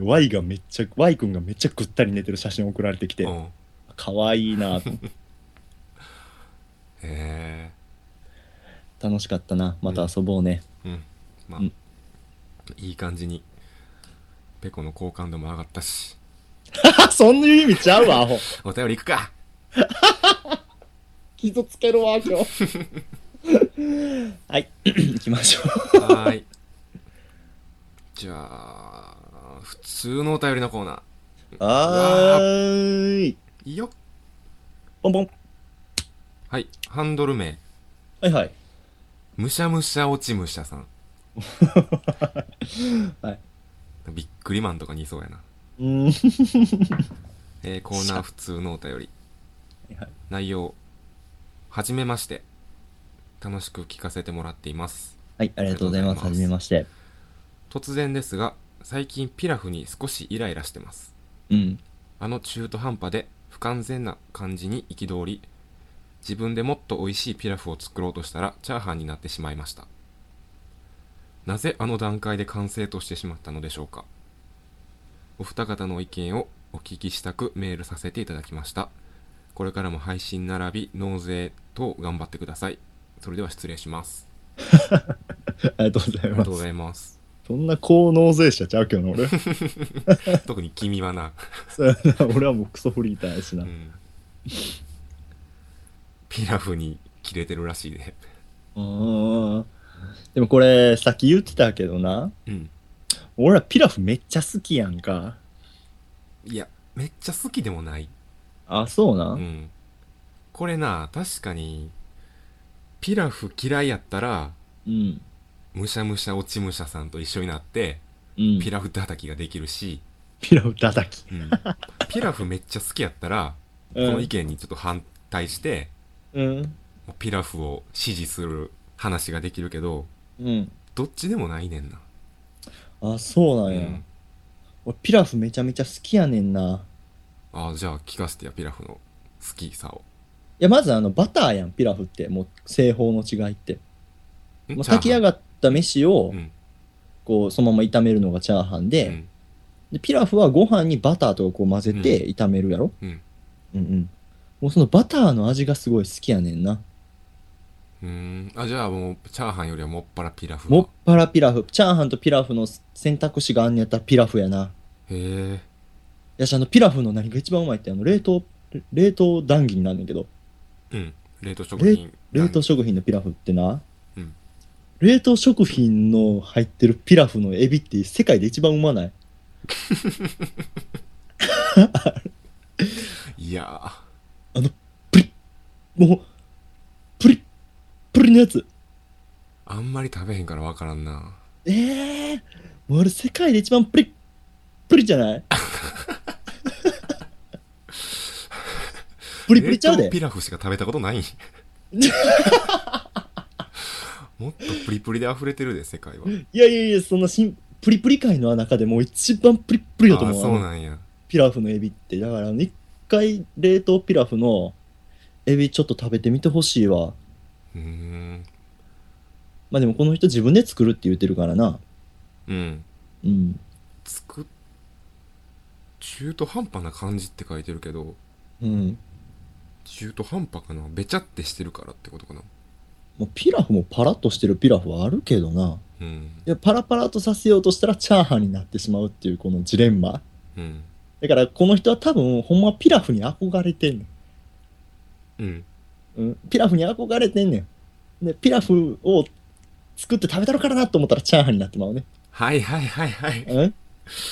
[0.00, 3.32] Y がめっちゃ Y 君がめっちゃぐったり寝てる写真送られてきてうん。
[3.32, 3.48] へ
[3.96, 4.90] 可愛いなと
[7.08, 7.70] え。
[9.00, 9.76] 楽しかったな。
[9.82, 11.02] また遊ぼうね、うん。
[11.48, 11.72] まあ、うん。
[12.78, 13.42] いい感じに、
[14.60, 16.16] ペコの好感度も上がったし、
[17.10, 18.38] そんな意味ちゃうわアホ。
[18.64, 19.30] お便りいくか。
[21.36, 22.86] 傷つけるわ今日。
[24.48, 24.68] はい。
[24.84, 25.60] 行きましょ
[25.98, 26.00] う。
[26.00, 26.44] はーい。
[28.14, 29.14] じゃあ、
[29.62, 31.02] 普通のお便りのコーナ
[31.58, 33.28] はーい。
[33.28, 33.36] ー。
[33.66, 33.90] いいよ。
[35.02, 35.30] ポンポン
[36.48, 36.68] はい。
[36.88, 37.58] ハンドル名、
[38.20, 38.50] はいはい
[39.36, 40.86] むしゃむしゃ落ちむしゃさん。
[43.20, 43.38] はい
[44.12, 45.40] びっくりマンとかにいそうやな。
[45.78, 46.06] うーん
[47.64, 49.08] えーコーナー普通のお便り。
[49.96, 50.74] はい内容。
[51.68, 52.42] はじめまして。
[53.40, 55.18] 楽しく聞かせてもらっています。
[55.38, 56.24] はい、ありがとうございます。
[56.24, 56.86] はじめまして。
[57.70, 61.12] 突然ですが、最近ピラフに少しイライラしてます。
[61.50, 61.78] うん。
[62.18, 65.42] あの中途半端で不完全な感じに憤り、
[66.28, 69.86] 自分でもっと美味しいピラフを作ろうとしたらチャーハンになってしまいました。
[71.46, 74.04] なぜあの段階で完成としてしまったのでしょうか
[75.38, 78.88] お二方の意見をお聞きしたくメールさせていただきました。
[79.54, 82.78] これからも配信並び納税等頑張ってください。
[83.20, 84.26] それでは失礼します。
[85.78, 86.58] ありがとうございますありがとうご。
[86.58, 87.20] ざいます。
[87.46, 89.28] そんな高納税者ちゃうけどな、俺。
[90.44, 91.32] 特に君は な。
[92.34, 93.62] 俺はもうクソフリーターやしな。
[93.62, 93.92] うん。
[96.28, 98.14] ピラフに切れてるらしいで。
[98.74, 99.66] うーん。
[100.34, 102.30] でもこれ、さっき言ってたけどな。
[102.46, 102.70] うん。
[103.36, 105.36] 俺らピラフめっちゃ好きやんか。
[106.44, 108.08] いや、めっちゃ好きでもない。
[108.66, 109.32] あ、そうな。
[109.32, 109.70] うんん。
[110.52, 111.90] これな、確かに、
[113.00, 114.52] ピラフ嫌いやったら、
[114.86, 115.20] うん。
[115.74, 118.00] むしゃむしゃ落ちむしゃさんと一緒になって、
[118.38, 118.58] うん。
[118.60, 120.00] ピラフ叩きができるし、
[120.40, 121.30] ピラフ叩き。
[121.30, 121.50] うん。
[122.08, 123.54] ピラフめっちゃ好きやったら、
[123.94, 125.90] こうんの意見にちょっと反対して、
[126.36, 126.76] うん。
[127.18, 130.06] ピラフを支持する話ができるけど、
[130.38, 130.70] うん。
[130.94, 131.98] どっちでもないねんな。
[133.00, 133.86] あ、そうなんや。
[133.86, 134.04] うん。
[134.84, 136.82] 俺ピラフめちゃめちゃ好きやねんな。
[137.52, 138.98] あじゃあ聞かせてや、ピラフの好
[139.56, 140.02] きさを。
[140.60, 142.28] いや、まずあの、バターやん、ピラフって。
[142.28, 143.78] もう、製法の違いって。
[144.68, 144.74] ん？
[144.74, 146.50] もう炊き上がった飯をう、ん。
[147.24, 149.28] こう、そのまま炒めるのがチャーハンで、うん。
[149.92, 153.20] でピラフはご飯にバターとかこう混ぜて炒めるやろ、うん。
[153.74, 154.10] うん、うん
[154.60, 156.80] もうそのバターの味がすごい好きやねんな。
[158.02, 158.52] うーん。
[158.54, 161.64] あ、じゃあもう、チャーハンよりはもっぱらピラフもっぱらピラフ。
[161.70, 164.70] チャーハンとピラフの選択肢があんねやったらピラフやな。
[165.10, 165.60] へえ。
[166.38, 168.42] やし、あの、ピラフの何が一番うまいって、あの、冷凍、
[168.92, 170.26] 冷凍談義になんねんけど、
[170.90, 171.12] うん。
[171.42, 172.12] 冷凍食品。
[172.32, 173.80] 冷凍食品のピラフってな、
[174.16, 174.34] うん
[174.98, 179.12] 冷凍食品の入ってるピラフのエビって世界で一番うまない？
[183.36, 183.92] いや
[185.96, 186.20] もう、
[187.18, 187.40] プリッ、
[188.12, 188.58] プリのやつ。
[188.58, 188.64] ー、
[189.66, 191.32] あんまり食べへんからわからんな。
[191.64, 192.40] ええー、
[192.88, 194.10] もうあれ世界で一番プリッ、
[194.88, 195.42] プリじゃない？
[199.46, 200.08] プリプリちゃうで。
[200.10, 201.22] ピラフしか食べたことない？
[204.38, 206.26] もっとプリプリで溢れてるで、世界は。
[206.28, 210.42] いやいやいや、そんなしんプリプリ界の中でもう一番プリップリだとああ、思う。
[210.42, 210.98] そうあのなんや。
[211.28, 212.18] ピラフのエビって。
[212.20, 212.70] だから、一
[213.08, 214.74] 回冷凍ピラフの
[215.46, 217.12] エビちょっと食べてみてほしいわ。
[217.74, 218.44] うーん。
[219.70, 221.78] まあでもこの人自分で作るって言ってるからな。
[222.48, 222.84] うん。
[223.24, 223.60] うん。
[224.04, 224.44] 作っ、
[225.98, 228.14] 中途半端な感じって書いてるけど、
[228.62, 228.98] うん。
[229.84, 230.82] 中途半端かな？
[230.88, 232.42] べちゃってしてるからってことかな？
[233.18, 235.78] もうピラフもパラッとしてるピラフはあるけどな。
[236.00, 236.30] うん。
[236.46, 240.20] いや、パラパラとさせようとしたらチャーハンになってしまうっていうこのジレンマ。
[240.56, 240.82] うん。
[241.20, 245.42] だからこの人は多分ほんまピラフに憧れてんねん。
[245.42, 245.64] うん。
[246.18, 246.36] うん。
[246.50, 247.66] ピラフに憧れてんねん。
[248.26, 249.24] で、ピラフを
[249.96, 252.04] 作って食べたのからなと思ったらチャーハンになってまうね。
[252.30, 253.42] はいはいはいはい。
[253.42, 253.74] うん。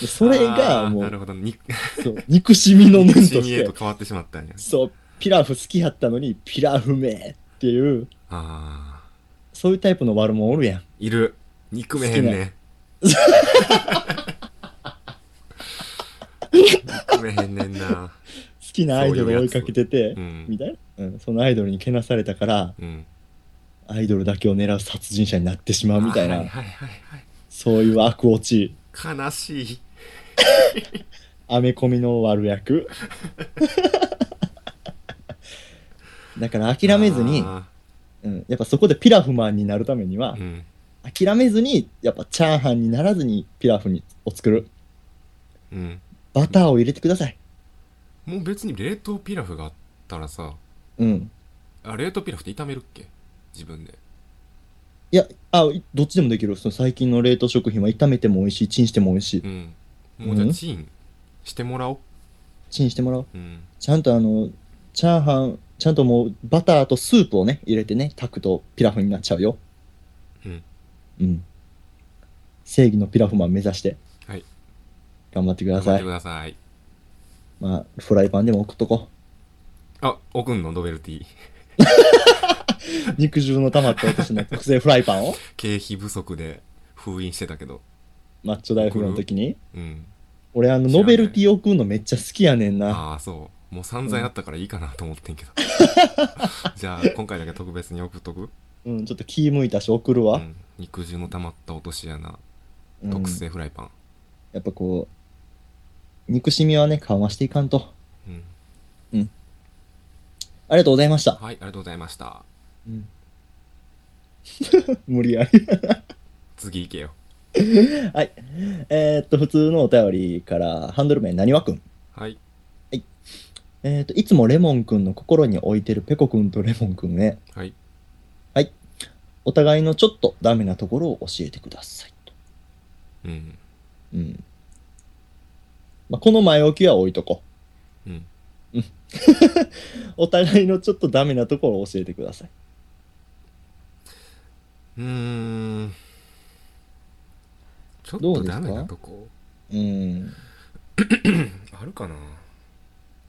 [0.01, 1.35] でそれがもうなるほど。
[1.35, 1.57] に、
[2.03, 4.53] そう憎しみの念として肉親へと、変わってしまったんや。
[4.57, 7.13] そう、ピラフ好きやったのに、ピラフめ
[7.57, 9.05] っていう、ああ。
[9.53, 10.83] そういうタイプの悪者おるやん。
[11.01, 11.35] いる。
[11.73, 12.53] 憎めへんね。
[16.55, 18.13] 憎めへんねんな。
[18.67, 20.15] 好きなアイドルを追いかけてて、
[20.49, 21.19] みたいな、うん。
[21.19, 23.07] そのアイドルにけなされたから、うん。
[23.87, 27.25] アイドルだけを狙う殺人者になってしまうみたいな、はいはいはいはい。
[27.51, 29.81] そういう悪落ち、悲しい。
[31.49, 32.89] アメコミの悪役。
[36.39, 37.45] だから諦めずに、
[38.23, 40.65] うん、やっぱそこでピラフマンになるためには、うん。
[41.03, 44.67] 諦めずに、やっぱチャーハンにならずにピラフにを作る。
[45.73, 46.01] うん
[46.35, 47.37] バターを入れてください。
[48.27, 49.73] もう別に冷凍ピラフがあっ
[50.09, 50.55] たらさ
[50.99, 51.31] うん。
[51.83, 53.07] あ冷凍ピラフって炒めるっけ？
[53.55, 53.95] 自分で
[55.13, 56.57] いや、あ、どっちでもできる。
[56.57, 59.41] その最近の冷凍食品は炒めても美味しい、チンしても美味しい。
[59.41, 59.75] うん
[60.19, 60.89] もうじゃうんあチン
[61.45, 61.99] してもらおう
[62.71, 63.27] チンしてもらおう。
[63.33, 64.49] うんちゃんとあの、
[64.93, 69.57] チャーハン、ちゃんともうバターとスープをね、入れてね、炊くとピラフになっちゃうよ。
[70.47, 70.63] うん
[71.21, 71.45] うん。
[72.65, 73.97] 正義のピラフマン目指して。
[75.35, 76.03] はい頑張ってくだ頑張ってさい。
[76.03, 76.57] ください。
[77.61, 79.09] まあ、フライパンでも送っとこ。
[80.01, 80.73] あ送んの？
[80.73, 81.23] ノベルティ。
[81.23, 81.25] う。
[83.19, 85.35] 肉汁の溜まった私の特製フライパンを。
[85.57, 86.61] 経費不足で
[86.95, 87.81] 封印してたけど。
[88.43, 89.57] マッチョ大富豪の時に。
[89.75, 90.05] うん。
[90.53, 92.91] 俺あの、ノベルティ送るのめっちゃ好きやねんな。
[92.91, 93.75] ああそう。
[93.75, 95.51] もう散々やったからいいかなと思ってんけど。
[96.77, 98.51] じゃあ今回だけ特別に送っとく？
[98.85, 100.37] うん、ちょっと気向いたし送るわ。
[100.37, 102.39] うん、肉汁の溜まった落とし穴。
[103.03, 103.11] うん。
[103.11, 103.91] 特製フライパン。
[104.53, 105.24] やっぱこう、
[106.29, 107.93] 憎しみはね、緩和していかんと。
[109.13, 109.31] うん、
[110.69, 111.37] ありがとうございました。
[111.37, 112.43] はいありがとうございました
[112.89, 113.09] うん、
[115.07, 115.51] 無理やり。
[116.57, 117.15] 次行けよ
[118.13, 118.33] はい。
[118.89, 121.83] えーっと、普通のお便りから、ハンドル名、なにわくん。
[122.15, 122.39] はい
[123.83, 127.75] えーっと、いつもレモンくんの心に置いてるペコくんとレモンくんへ、はい
[129.45, 132.33] お互いのちょっとダメなところを教えてくださいと。
[133.27, 133.59] うん
[134.15, 134.45] うん。
[136.15, 137.43] まあ、この前置きは置いとこ
[138.07, 138.11] う。
[138.11, 138.25] うん
[140.17, 142.51] お互いのちょっとダメなところを教えてください。
[144.99, 145.05] うー
[145.87, 145.93] ん
[148.03, 149.29] ちょっとダメなとこ？
[149.73, 150.33] うん。
[151.81, 152.17] あるかな？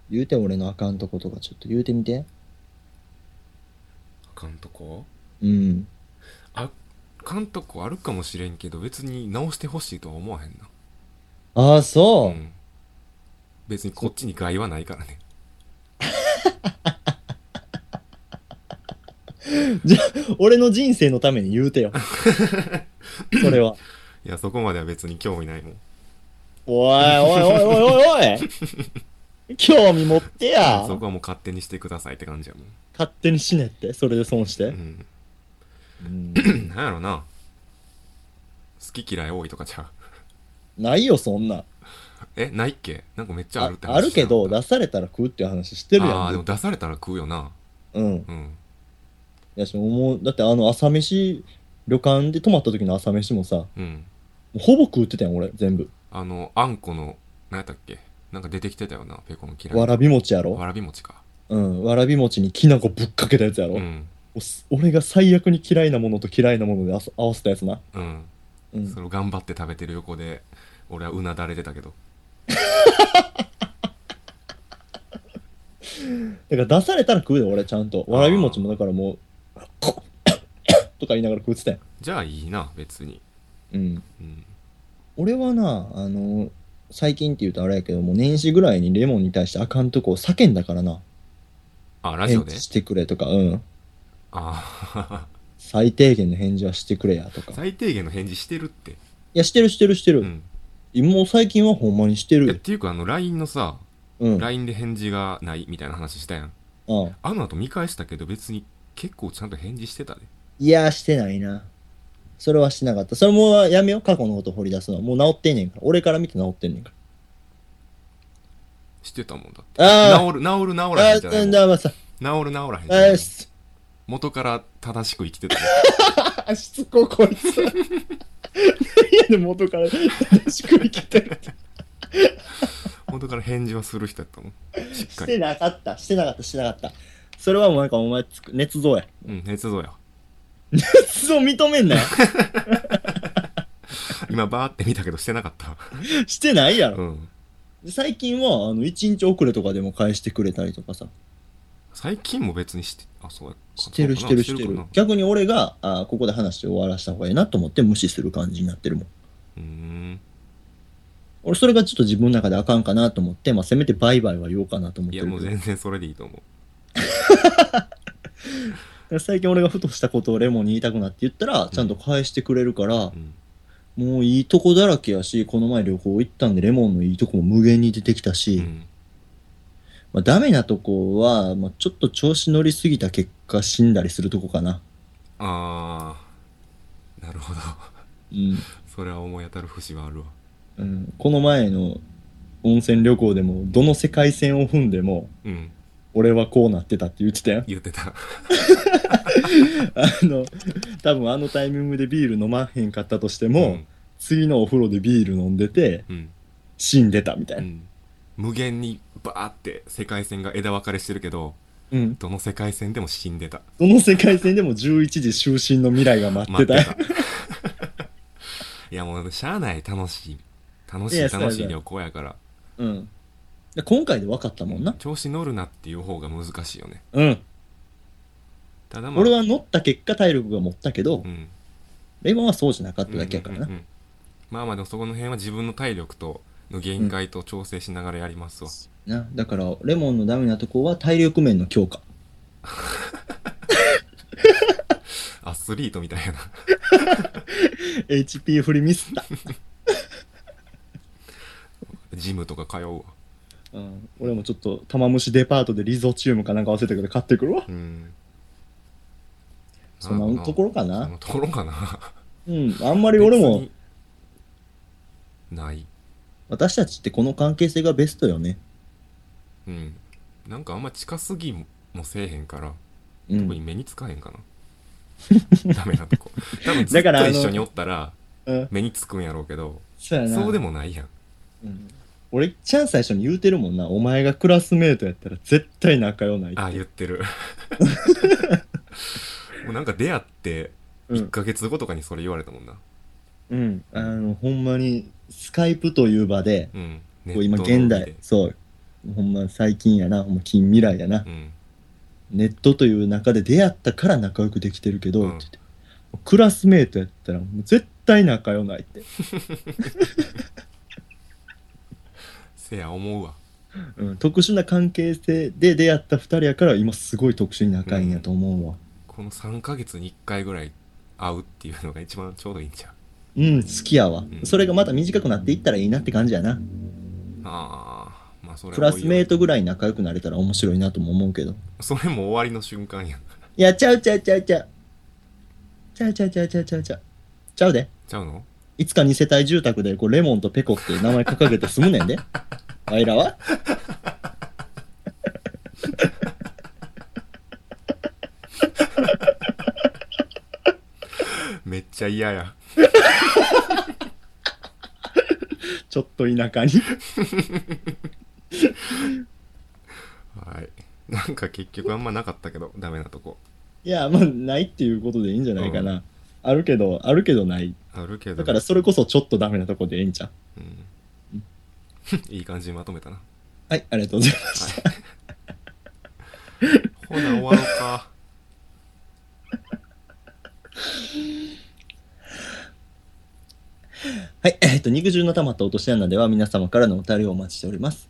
[0.10, 2.24] 言うて俺のあかんとことかちょっと言うてみて。
[4.28, 5.06] あかんとこ？
[5.42, 5.88] うん。
[6.54, 6.70] あ
[7.24, 10.68] かんとこあるかもしれんけど別に直してほしいとは思わへんな
[11.56, 12.30] ああ、そう。
[12.32, 12.55] ん
[13.68, 15.20] 別にこっちに害はないからね。
[20.40, 21.92] 俺の人生のために言うてよ。
[23.42, 23.76] それは。
[24.26, 25.74] いやそこまでは別に興味ないもん。
[26.68, 29.56] おいおいおいおいおいおい。
[29.58, 30.84] 興味持ってや。
[30.88, 32.66] そこはもう勝手にしてくださいって感じやもん。
[32.94, 34.66] 勝手に死ねって、それで損して。
[34.66, 35.06] うん。
[36.06, 36.34] うん。
[36.70, 37.24] なんやろな。
[38.86, 39.82] 好き嫌い多いとかちゃ
[40.78, 40.82] う。
[40.82, 41.64] ないよ、そんな。
[42.36, 43.04] えないっけ？
[43.16, 46.46] なんかめっちゃああるって話あるけど、出されたら食うっていう話してるやああーでもん。
[46.46, 47.50] 出されたら食うよな。
[47.94, 48.06] うん。
[48.06, 48.50] うん。
[49.56, 51.44] いやしもう、だってあの朝飯、
[51.88, 54.04] 旅館で泊まった時の朝飯もさ、もうん。
[54.56, 55.90] うほぼ食ってたやん、俺、全部。
[56.12, 57.16] あのあんこの
[57.50, 58.00] 何やったっけ？
[58.32, 60.54] なんか出てきてたよなペコの嫌いわらび餅やろ？
[60.54, 61.22] わらび餅か。
[61.50, 61.84] うん。
[61.84, 64.06] わらび餅にきな粉ぶっかけたやつやろ、うん。
[64.70, 67.80] 俺が最悪に嫌いなものと嫌いなもので合わせたやつな。
[67.94, 68.26] うん。
[68.74, 68.88] うん。
[68.90, 69.00] そ。
[69.00, 70.42] れを頑張って食べてる横で
[70.90, 71.94] 俺はうなだれてたけど
[76.50, 78.06] だから出されたら食うで、俺ちゃんと。
[78.08, 79.18] わらび餅もだからもう、
[79.80, 80.04] こ
[81.00, 81.80] とか言いながら食ってたやん。
[82.02, 83.20] じゃあいいな別に
[83.74, 84.04] うん。
[84.22, 84.44] うん
[85.18, 86.50] 俺はな、あの、
[86.92, 91.00] 最近って言うとあれやけども、年始ぐらいにレモンに対してあかんとこを叫んだからな。
[92.02, 92.52] あラジオで？
[92.52, 93.62] 返事してくれとか、うん。
[94.34, 95.26] あ
[95.58, 97.52] 最低限の返事はしてくれやとか。
[97.52, 98.98] い最低限の返事してるって
[99.34, 100.20] や、してるしてるしてる。
[100.20, 100.44] うん
[101.02, 103.78] もう最近はほんまにしてるっていうかあの LINE のさ
[104.20, 104.38] うん。
[104.38, 108.64] LINE で返事がないみたいな話したやんあああの後見返したけど別に
[108.96, 110.22] 結構ちゃんと返事してたで
[110.60, 111.66] いや、してないな。
[112.38, 113.16] それはしてなかった。
[113.16, 114.02] それもうやめよう。
[114.02, 115.04] 過去のこと掘り出すのは。
[115.04, 115.82] もう治ってんねんから。
[115.84, 116.92] 俺から見て治ってんねんか
[119.04, 120.96] してたもんだってあー治る治る治ら。
[120.96, 121.90] らへあんじゃないもんあ、だ、まあさ。
[121.90, 121.96] 治
[122.46, 123.18] る治らへんじゃない
[124.08, 125.62] 元から正しく生きてたで
[126.48, 127.54] あ、 しつこいこいつ。
[129.12, 131.38] いや、でも元から正しく生きてる。
[133.12, 134.54] 元から返事はする人やったもん
[134.94, 135.98] しっしてなかった。
[135.98, 136.44] してなかった。
[136.44, 136.92] してなかった。
[137.38, 139.06] それはもうなんかお前つく、捏造や。
[139.28, 139.92] うん捏造や
[140.72, 142.02] 捏造認めんなよ。
[144.30, 145.78] 今バーって見たけどしてなかった
[146.28, 147.04] してないやろ。
[147.04, 147.30] うん
[147.88, 151.08] 最近は、あの、一日遅れとかでも返してくれたりとかさ。
[151.96, 154.80] 最近も別にしてあそうしてるしてるしてる。
[154.92, 159.06] 逆に俺が、あここで話して終わらせた方がいいなと思って無視する感じになってるもん。
[159.58, 160.20] うーん
[161.44, 165.46] 俺それがちょっと自分の中であかんかなと思って、まあせめてバイバイは言おうかなと思っいやてるけど。
[165.46, 166.42] もう全然それでいいと思
[169.14, 173.34] う 最近俺がふとしたことをレモンに言いたくなって言ったら、ちゃんと返してくれるから、うん
[173.96, 178.84] もういいとこだらけやし、この前旅行行ったんでレモンのいいとこも無限に出てきたし、うん
[180.16, 184.80] まあダメなとこは、まあちょっと調子乗りすぎた結果死んだりするとこかな。
[185.40, 186.16] あ
[187.20, 187.60] あなるほど
[188.32, 188.58] うん。
[188.88, 190.26] それは思い当たる節はあるわ
[190.78, 191.98] うん、この前の
[192.64, 195.72] 温泉旅行でも、どの世界線を踏んでも、うん
[196.18, 197.66] 俺はこうなってたって言ってたやん。
[197.68, 198.14] 言ってた
[199.96, 200.46] あの、
[201.04, 203.80] 多分あのタイミングでビール飲まへんかったとしても、
[204.18, 206.30] 次のお風呂でビール飲んでて、うん、
[206.78, 207.68] 死んでたみたいな。
[208.38, 211.56] うん、無限にバーって世界線が枝分かれしてるけど
[211.92, 212.16] うん。
[212.16, 214.76] どの世界線でも死んでたどの世界線でも11
[215.08, 216.84] 時就寝の未来が待ってたよ。
[218.92, 220.38] いやもうしゃあない楽しい
[220.92, 222.36] 楽しい楽しい旅行やから
[222.78, 223.10] うん。
[223.76, 224.94] で今回で分かったもんな。
[224.94, 227.40] 調子乗るなっていう方が難しいよねうん。
[228.90, 231.48] ただまあ俺は乗った結果体力が持ったけど、うん
[232.22, 233.66] レイモンはそうじゃなかっただけやからな。
[233.68, 233.86] うんうんうん
[234.52, 236.40] まあまあでもそこの辺は自分の体力と
[236.72, 238.70] の限界と調整しながらやりますわ、
[239.06, 242.02] なだから、レモンのダメなとこは体力面の強化。
[245.44, 246.34] アスリートみたいな。
[248.08, 249.24] HP 振りミスった。
[252.16, 253.02] ジムとか通うわ。
[253.74, 257.66] うん、俺もちょっと玉虫デパートでリゾチウムかなんか忘れたけど買ってくるわ。
[257.68, 258.12] うん。
[260.00, 261.08] そんなところかそな。
[261.08, 262.00] のところかな。
[262.48, 263.64] うん、あんまり俺も、
[265.52, 265.86] ない
[266.50, 268.58] 私たちってこの関係性がベストよね。
[269.68, 269.96] うん
[270.48, 271.66] なんかあんま近すぎも
[272.04, 272.74] せえへんから
[273.30, 273.40] うん。
[273.42, 274.32] 特に目につかへんか
[275.66, 276.30] な、 ダメなとこ
[276.64, 278.12] 多分ずっだからあのと一緒におったら
[278.46, 280.30] うん、目につくんやろうけどそう。
[280.30, 281.08] そうでもないやん
[281.64, 281.88] うん
[282.32, 283.88] 俺、ちゃん最初に言うてるもんな。
[283.88, 286.54] お前がクラスメートやったら絶対仲良ない。
[286.58, 287.22] あ言ってる
[289.66, 290.72] もうなんか出会って
[291.10, 291.28] 1うん。
[291.30, 292.74] ヶ月後とかにそれ言われたもんな
[293.52, 293.84] うん。
[293.94, 298.56] あの、ほんまに、スカイプという場で、うんこう今現代、そう。
[299.16, 300.24] ほんま最近やな。
[300.24, 301.24] ほんま近未来やな。
[301.26, 301.52] うん
[302.32, 305.60] ネットという中で出会ったから仲良くできてるけど、うんって
[306.24, 309.04] クラスメートやったらもう絶対仲良ないって。
[312.56, 313.34] せや思うわ
[313.98, 318.76] うん、特殊な関係性で出会った二人やから今すごい特殊に仲いいんやと思うわ。
[319.08, 320.72] この3ヶ月に1回ぐらい
[321.18, 322.95] 会うっていうのが一番ちょうどいいんちゃう？
[323.38, 326.60] うん、好きやわ、んそれがまた短くなっていったらいいなって感じやな。
[327.44, 331.56] ああまあそれはクラスメートぐらい仲良くなれたら面白いなとも思うけど。
[331.82, 333.24] それも終わりの瞬間やんい
[333.62, 334.68] や、ちゃうちゃうちゃうちゃう。
[335.94, 337.02] ちゃうちゃうちゃうちゃうちゃうちゃう。
[337.56, 337.90] ちゃうで。
[338.08, 338.44] ちゃうの？
[338.78, 342.18] いつか二世帯住宅でこうレモンとペコって名前掲げて住むねんで。
[342.86, 343.38] あいらは？
[351.66, 352.54] めっちゃ嫌や
[355.90, 356.72] ちょっと田舎に。
[360.36, 360.70] はい。
[361.08, 363.38] なんか結局あんまなかったけどダメなとこ。
[363.84, 366.04] いや、まあ、ないっていうことでいいんじゃないかな。
[366.44, 367.74] あるけど、あるけどない。
[367.94, 368.36] あるけど。
[368.36, 370.30] だからそれこそちょっとダメなとこでええんちゃう。
[370.60, 370.86] うん。
[372.30, 373.20] いい感じにまとめたな。
[373.70, 374.82] はい、ありがとうございます。
[374.82, 374.96] はい。
[377.08, 378.10] ほな終わろうか
[384.46, 388.08] はい、えっと、肉汁の溜まった落とし穴では皆様からのお便りをお待ちしております。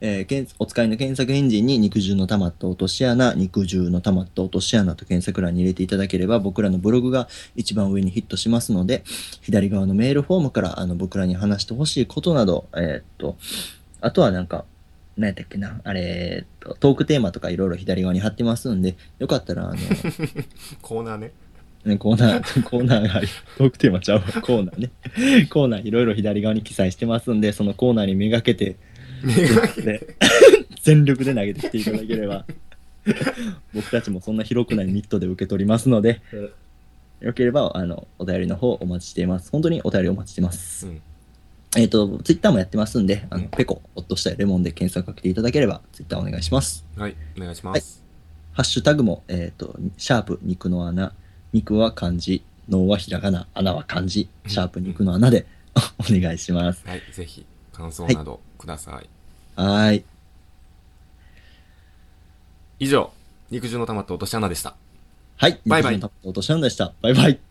[0.00, 9.02] えーけんお使いの検索エンジンに肉汁の溜まった落とし穴、肉汁の溜まった落とし穴と検索欄に入れていただければ僕らのブログが一番上にヒットしますので、
[9.40, 13.36] 左側のメールフォームからあの僕らに話してほしいことなど、えーっと、
[14.00, 14.66] あとはなんか、
[15.16, 16.46] 何やったっけな、あれ、
[16.78, 19.78] トークテーマとかいろいろ左側に貼ってますんで、よかったら、あの、
[20.80, 21.32] コーナーね、
[21.98, 23.20] コーナー、 コーナーが
[23.56, 25.46] トークテーマちゃうわ、 コーナーね。
[25.48, 28.76] コーナーいろいろ左側に記載してますんで、そのコーナーにめがけて、
[29.82, 30.16] で
[30.82, 32.44] 全力で投げてきていただければ、
[33.74, 36.20] 僕たちもそんな広くないミットで受け取りますので、
[37.20, 39.50] よければ、あの、お便りの方お待ちしています。
[39.50, 40.86] 本当にお便りお待ちしてます。
[40.86, 41.00] うん
[41.76, 46.84] えっ、と、ツイッターもやってますんで、あの、うんペコ、ほっとしたいレモンで検索かけていただければ、ツイッターお願いします。
[46.96, 48.02] はいお願いします、
[48.52, 51.14] ハッシュタグも、えっ、と、シャープ肉の穴、
[51.52, 55.46] 肉は漢字、脳はひらがな、穴は漢字、シャープ肉の穴で
[55.98, 56.86] お願いします。
[56.86, 59.08] はい、ぜひ感想などください、
[59.60, 60.04] はーい。
[62.78, 63.10] 以上
[63.50, 64.74] 肉汁の溜まった落とし穴でした
[65.36, 65.60] はい。
[65.66, 66.92] バイバイ肉汁のタップ落とし穴でした。
[67.02, 67.49] バイバイ。